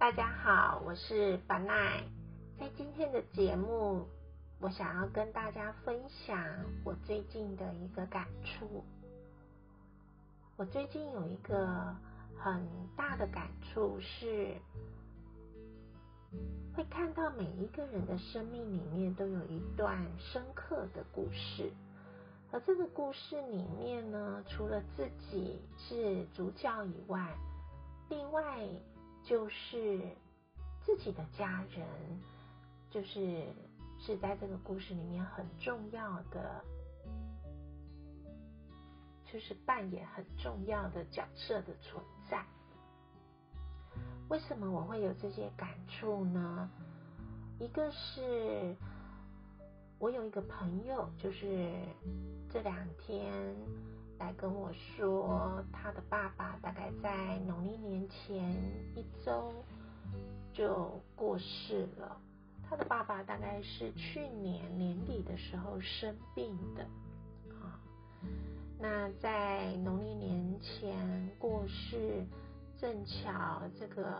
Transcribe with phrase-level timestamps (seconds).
[0.00, 2.02] 大家好，我是巴奈。
[2.58, 4.06] 在今天的节目，
[4.58, 6.42] 我想要跟大家分享
[6.86, 8.82] 我最近的一个感触。
[10.56, 11.94] 我最近有一个
[12.38, 12.66] 很
[12.96, 14.54] 大的感触是，
[16.74, 21.70] 会看到每一个人的生命里面都有一段深刻的故事，
[22.50, 27.36] 而这个故事里面呢，除了自己是主角以外，
[28.08, 28.66] 另外
[29.30, 30.00] 就是
[30.82, 31.86] 自己的家人，
[32.90, 33.46] 就是
[34.00, 36.64] 是在这个故事里面很重要的。
[39.32, 42.44] 就是扮演很重要的角色的存在。
[44.28, 46.68] 为什么我会有这些感触呢？
[47.60, 48.74] 一个是
[50.00, 51.70] 我有一个朋友，就是
[52.52, 53.54] 这两天
[54.20, 58.52] 来跟我说，他的爸爸大概在农历年前
[58.94, 59.64] 一周
[60.52, 62.20] 就过世了。
[62.68, 66.82] 他的爸爸大概是去年年底的时候生病的
[67.54, 67.80] 啊。
[68.78, 72.24] 那在农历年前过世，
[72.78, 74.14] 正巧这个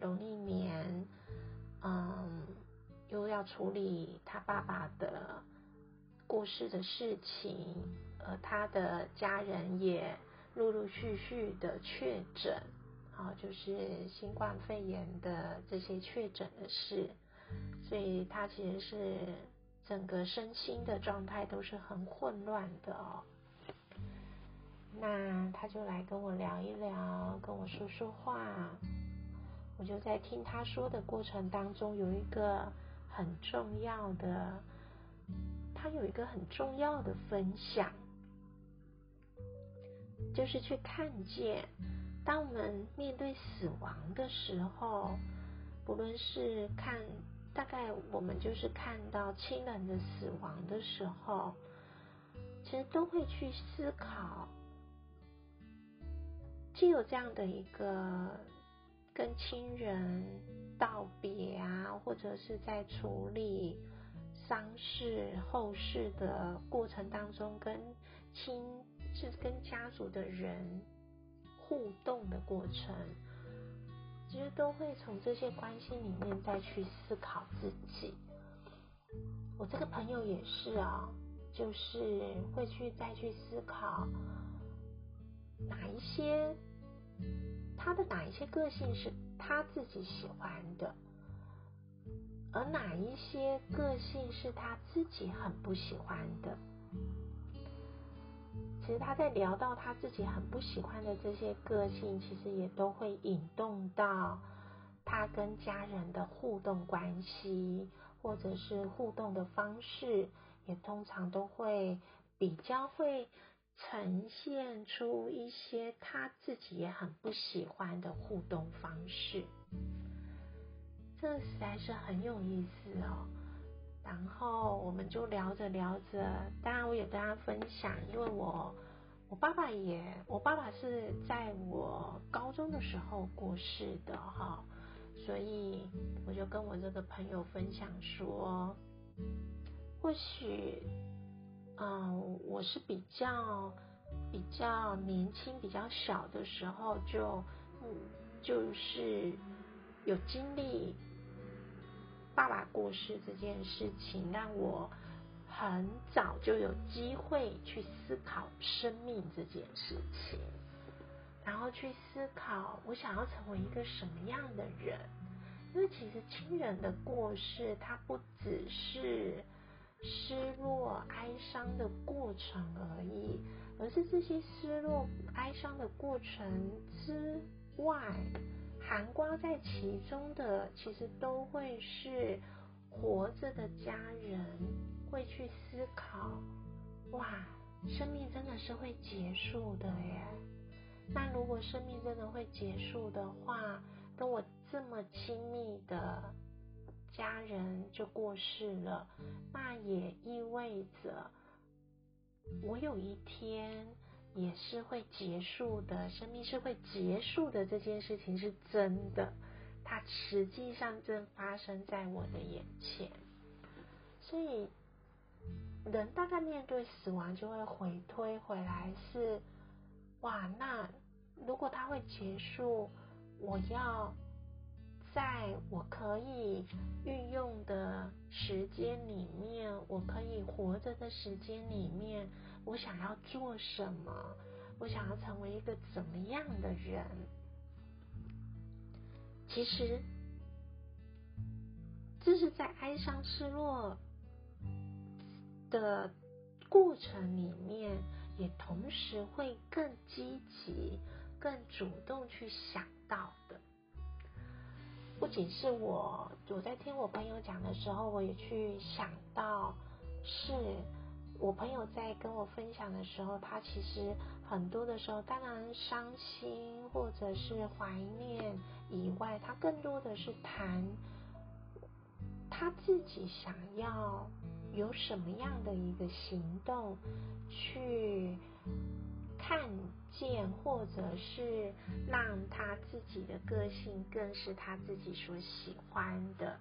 [0.00, 1.06] 农历年，
[1.82, 2.46] 嗯，
[3.10, 5.42] 又要处理他爸爸的
[6.26, 7.76] 过世的事情，
[8.26, 10.16] 而他的家人也
[10.54, 12.62] 陆陆续续的确诊，
[13.16, 17.08] 啊，就是新冠肺炎的这些确诊的事，
[17.88, 19.16] 所以他其实是
[19.86, 23.22] 整个身心的状态都是很混乱的哦。
[25.00, 28.70] 那他就来跟我聊一聊，跟我说说话。
[29.78, 32.70] 我就在听他说的过程当中，有一个
[33.10, 34.52] 很重要的，
[35.74, 37.90] 他有一个很重要的分享，
[40.34, 41.68] 就是去看见，
[42.24, 45.18] 当我们面对死亡的时候，
[45.84, 47.00] 不论是看，
[47.52, 51.54] 大概我们就是看到亲人的死亡的时候，
[52.64, 54.48] 其实都会去思考。
[56.74, 58.30] 既有这样的一个
[59.12, 60.24] 跟亲人
[60.78, 63.78] 道别啊，或者是在处理
[64.48, 67.78] 丧事后事的过程当中，跟
[68.32, 68.64] 亲
[69.14, 70.80] 是跟家族的人
[71.58, 72.94] 互动的过程，
[74.28, 78.14] 其实都会从这些关系里面再去思考自己。
[79.58, 81.08] 我这个朋友也是啊，
[81.52, 82.22] 就是
[82.54, 84.08] 会去再去思考。
[85.68, 86.56] 哪一些
[87.76, 90.94] 他的哪一些个性是他自己喜欢的，
[92.52, 96.56] 而哪一些个性是他自己很不喜欢的？
[98.80, 104.38] 其实他在聊到他自己很不喜欢的这些个性，其实也都会引动到
[105.04, 107.88] 他跟家人的互动关系，
[108.20, 110.28] 或者是互动的方式，
[110.66, 111.98] 也通常都会
[112.38, 113.28] 比较会。
[113.78, 119.42] 呈现出一些他自己也很不喜欢的互动方式，
[121.18, 123.26] 这实在是很有意思哦。
[124.04, 128.74] 然后我们就聊着聊着，当然我也跟他分享，因为我
[129.28, 134.62] 我爸爸也，我爸爸是在我高中的时候过世的哈，
[135.26, 135.86] 所以
[136.26, 138.76] 我就跟我这个朋友分享说，
[140.00, 140.82] 或许。
[141.78, 143.72] 嗯，我是比较
[144.30, 147.42] 比较年轻、比较小的时候就
[147.82, 147.88] 嗯
[148.40, 149.32] 就是
[150.04, 150.94] 有经历
[152.42, 154.90] 爸爸过世这件事情，让我
[155.48, 160.40] 很早就有机会去思考生命这件事情，
[161.44, 164.98] 然后去思考我想要成为一个什么样的人，
[165.72, 169.44] 因为其实亲人的过世，它不只是。
[170.04, 173.38] 失落、哀伤的过程而已，
[173.78, 176.72] 而是这些失落、哀伤的过程
[177.06, 177.40] 之
[177.76, 177.96] 外，
[178.88, 182.38] 含刮在其中的，其实都会是
[182.90, 184.44] 活着的家人
[185.10, 186.42] 会去思考：
[187.12, 187.26] 哇，
[187.88, 190.22] 生命真的是会结束的耶！
[191.14, 193.82] 那如果生命真的会结束的话，
[194.16, 196.22] 跟我这么亲密的。
[197.14, 199.06] 家人就过世了，
[199.52, 201.30] 那也意味着
[202.62, 203.86] 我有一天
[204.34, 207.66] 也是会结束的，生命是会结束的。
[207.66, 209.32] 这件事情是真的，
[209.84, 213.10] 它实际上正发生在我的眼前。
[214.20, 214.68] 所以，
[215.84, 219.40] 人大概面对死亡就会回推回来，是
[220.22, 220.88] 哇，那
[221.46, 222.88] 如果它会结束，
[223.40, 224.14] 我要
[225.14, 226.64] 在我可以
[227.04, 232.26] 运用的时间里面，我可以活着的时间里面，
[232.64, 234.12] 我想要做什么？
[234.78, 237.06] 我想要成为一个怎么样的人？
[239.48, 240.00] 其实，
[242.20, 243.96] 这是在哀伤失落
[245.70, 246.10] 的
[246.68, 247.96] 过程里面，
[248.38, 250.98] 也同时会更积极、
[251.38, 253.60] 更主动去想到的。
[255.20, 259.74] 不仅是我，我在听我朋友讲的时候，我也去想到，
[260.24, 260.52] 是
[261.42, 264.14] 我朋友在跟我分享的时候，他其实
[264.48, 268.56] 很多的时候，当然伤心或者是怀念
[268.88, 270.86] 以外，他更多的是谈
[272.48, 274.24] 他自己想要
[274.72, 276.96] 有什么样的一个行动
[277.50, 278.36] 去。
[279.44, 279.68] 看
[280.12, 281.72] 见，或者是
[282.06, 286.56] 让他自己的个性更是他自己所喜欢的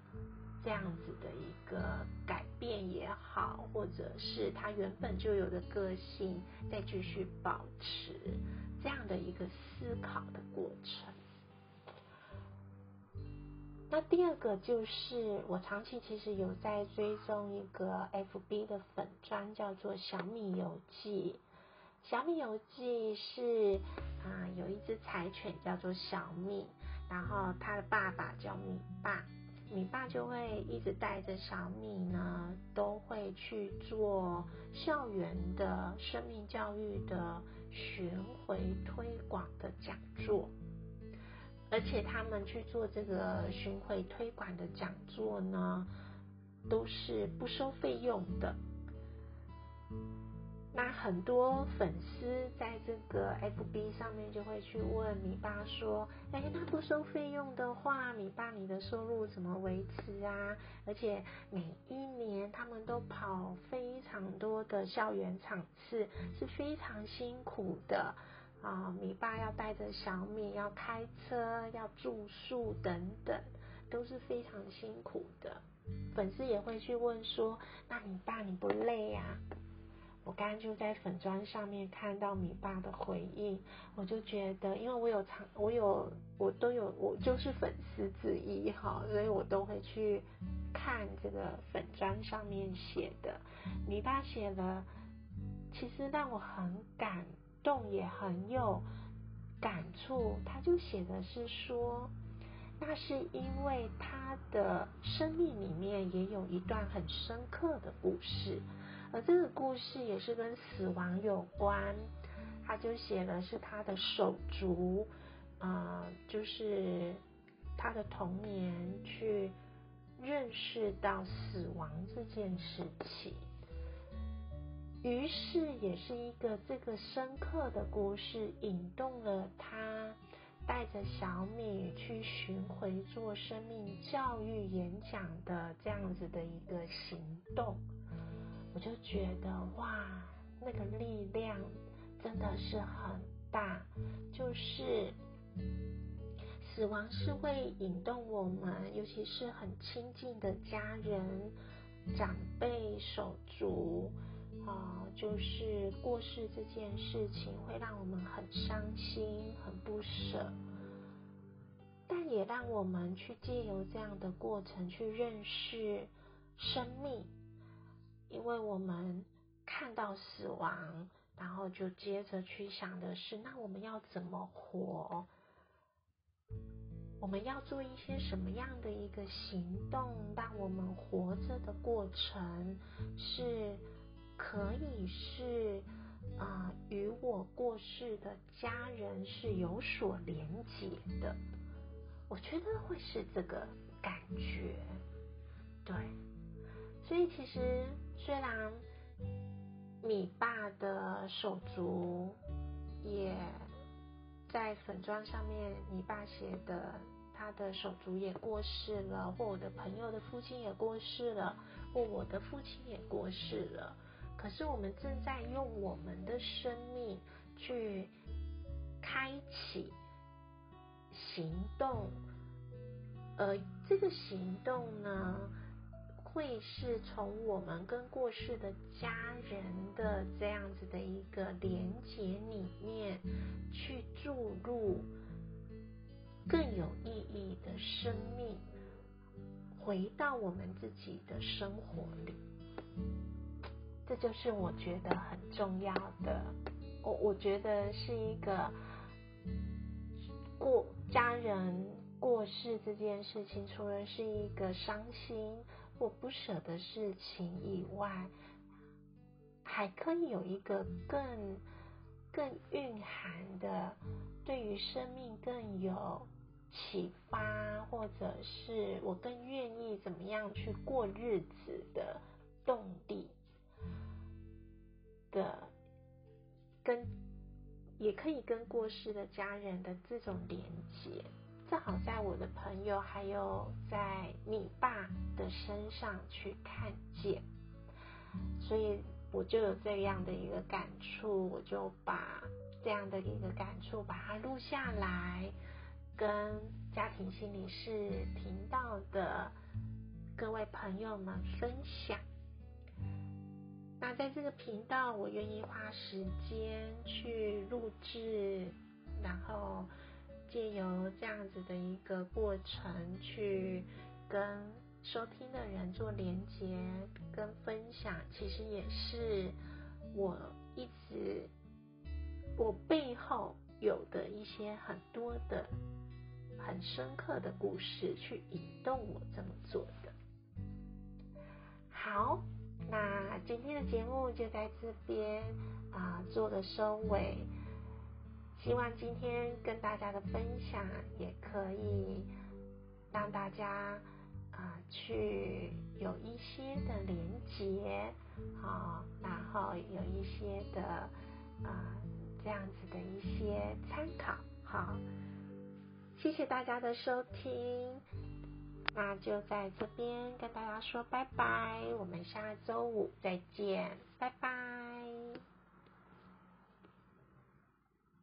[0.64, 2.81] 这样子的一个改变
[3.34, 8.14] 好，或者是他原本就有的个性再继续保持
[8.84, 11.14] 这样的一个思考的过程。
[13.90, 21.36] 那第二个就是我长期其实有在追踪一个 FB 的粉砖，叫做小米游记。
[22.04, 23.80] 小米游记是
[24.24, 26.66] 啊，有一只柴犬叫做小米，
[27.10, 29.26] 然后它的爸爸叫米爸，
[29.74, 37.42] 米爸就会一直带着小米呢，都会去做校园的生命教育的
[37.72, 38.12] 巡
[38.46, 39.96] 回推广的讲
[40.26, 40.50] 座，
[41.70, 45.88] 而且他们去做这个巡回推广的讲座呢，
[46.70, 48.54] 都是不收费用的。
[50.74, 60.56] 那很多粉丝在这个 FB 上面就会去问米爸说：“哎，那不收费用的话，米爸你的收入怎么维持啊？
[60.86, 66.08] 而且每一年他们都跑非常多的校园场次，
[66.40, 68.16] 是非常辛苦的
[68.62, 68.96] 啊！
[68.98, 73.38] 米爸要带着小米，要开车，要住宿等等，
[73.92, 75.62] 都是非常辛苦的。
[76.16, 77.60] 粉丝也会去问说：
[77.90, 79.38] 那米爸你不累呀？”
[80.24, 83.60] 我刚刚就在粉砖上面看到米爸的回应，
[83.96, 90.22] 我就觉得，因为我有常，我有，我都有，我就是粉丝之一哈，所以我都会去
[90.72, 93.36] 看这个粉砖上面写的。
[93.88, 94.86] 米爸写了，
[95.74, 97.26] 其实让我很感
[97.64, 98.80] 动，也很有
[99.60, 100.38] 感触。
[100.46, 102.08] 他就写的是说，
[102.80, 108.62] 那是因为他的生命里面也有一段很深刻的故事。
[109.14, 111.96] 而这个故事也是跟死亡有关，
[112.66, 115.06] 他就写的是他的手足，
[115.60, 117.14] 啊，就是
[117.78, 118.74] 他的童年
[119.04, 119.52] 去
[120.22, 123.34] 认识到死亡这件事情，
[125.04, 130.14] 于是也是一个这个深刻的故事引动了他
[130.66, 137.20] 带着小米去巡回做生命教育演讲的这样子的一个行
[137.56, 137.76] 动。
[138.74, 140.06] 我就觉得哇，
[140.62, 141.60] 那个力量
[142.24, 143.20] 真的是很
[143.52, 143.86] 大，
[144.32, 145.14] 就是
[146.64, 151.52] 死亡是会引动我们，尤其是很亲近的家人、
[152.16, 154.10] 长辈、手足
[154.66, 160.50] 啊，就是过世这件事情会让我们很伤心、很不舍，
[162.08, 166.08] 但也让我们去借由这样的过程去认识
[166.58, 167.22] 生命。
[168.32, 169.24] 因为我们
[169.66, 175.26] 看到死亡，然后就接着去想的是，那我们要怎么活？
[177.20, 182.76] 我们要做一些什么样的一个行动，让我们活着的过程
[183.16, 183.78] 是
[184.36, 185.84] 可以是
[186.40, 190.90] 啊，与我过世的家人是有所连结
[191.22, 191.36] 的。
[192.28, 193.68] 我觉得会是这个
[194.02, 194.76] 感觉，
[195.86, 196.31] 对。
[197.12, 197.84] 所以其实，
[198.16, 198.72] 虽然
[200.02, 202.34] 米爸的手足
[203.04, 203.36] 也
[204.48, 206.96] 在粉砖上面，米爸写的
[207.34, 211.54] 他的手足也过世了，或我的朋友的父亲也过世了，
[211.94, 213.94] 或我的父亲也过世了。
[214.38, 217.20] 可是我们正在用我们的生命
[217.58, 218.10] 去
[219.02, 219.92] 开启
[221.12, 222.10] 行动，
[223.38, 225.38] 呃这个行动呢？
[226.34, 229.14] 会是从我们跟过世的家
[229.50, 229.64] 人
[229.96, 233.20] 的这样子的一个连结里面
[233.72, 235.04] 去注入
[236.48, 238.56] 更有意义的生命
[239.80, 242.34] 回到我们自己的生活里。
[244.08, 246.42] 这就是我觉得很重要的。
[247.02, 248.72] 我我觉得是一个
[250.60, 251.86] 过家人
[252.20, 255.58] 过世这件事情，除了是一个伤心
[256.02, 258.26] 我不舍的事情以外，
[259.62, 261.60] 还可以有一个更
[262.32, 263.96] 更蕴含的，
[264.44, 266.28] 对于生命更有
[266.72, 272.20] 启发，或者是我更愿意怎么样去过日子的
[272.66, 273.28] 动力
[275.30, 275.56] 的。
[276.84, 277.06] 跟
[278.00, 280.60] 也可以跟过世的家人的这种连
[281.04, 281.24] 接，
[281.72, 286.92] 正好在我的朋友还有在你爸的身上去看
[287.24, 287.42] 见，
[288.60, 289.02] 所以
[289.32, 292.44] 我就有这样的一个感触，我就把
[292.84, 295.50] 这样的一个感触把它录下来，
[296.18, 296.62] 跟
[296.94, 299.50] 家庭心理师频道的
[300.36, 302.20] 各位朋友们分享。
[303.98, 308.68] 那在这个频道，我愿意花时间去录制，
[309.24, 309.86] 然后
[310.52, 313.84] 借由这样子的一个过程，去
[314.28, 316.78] 跟收听的人做连接
[317.32, 319.50] 跟分享，其实也是
[320.14, 320.38] 我
[320.76, 321.48] 一直
[322.58, 325.66] 我背后有的一些很多的
[326.60, 330.12] 很深刻的故事，去引动我这么做的。
[331.90, 332.44] 好。
[332.90, 335.42] 那今天的节目就在这边
[335.92, 337.38] 啊做个收尾，
[338.64, 340.86] 希望今天跟大家的分享
[341.18, 342.24] 也可以
[343.12, 344.00] 让大家
[344.52, 347.18] 啊去有一些的连
[347.58, 348.14] 接，
[348.62, 350.84] 好，然后有一些的
[351.64, 351.98] 啊
[352.44, 354.96] 这样子的一些参考，好，
[356.20, 358.00] 谢谢大家的收听。
[358.94, 363.90] 那就在这边跟大家说拜拜，我们下周五再见，
[364.20, 365.01] 拜拜。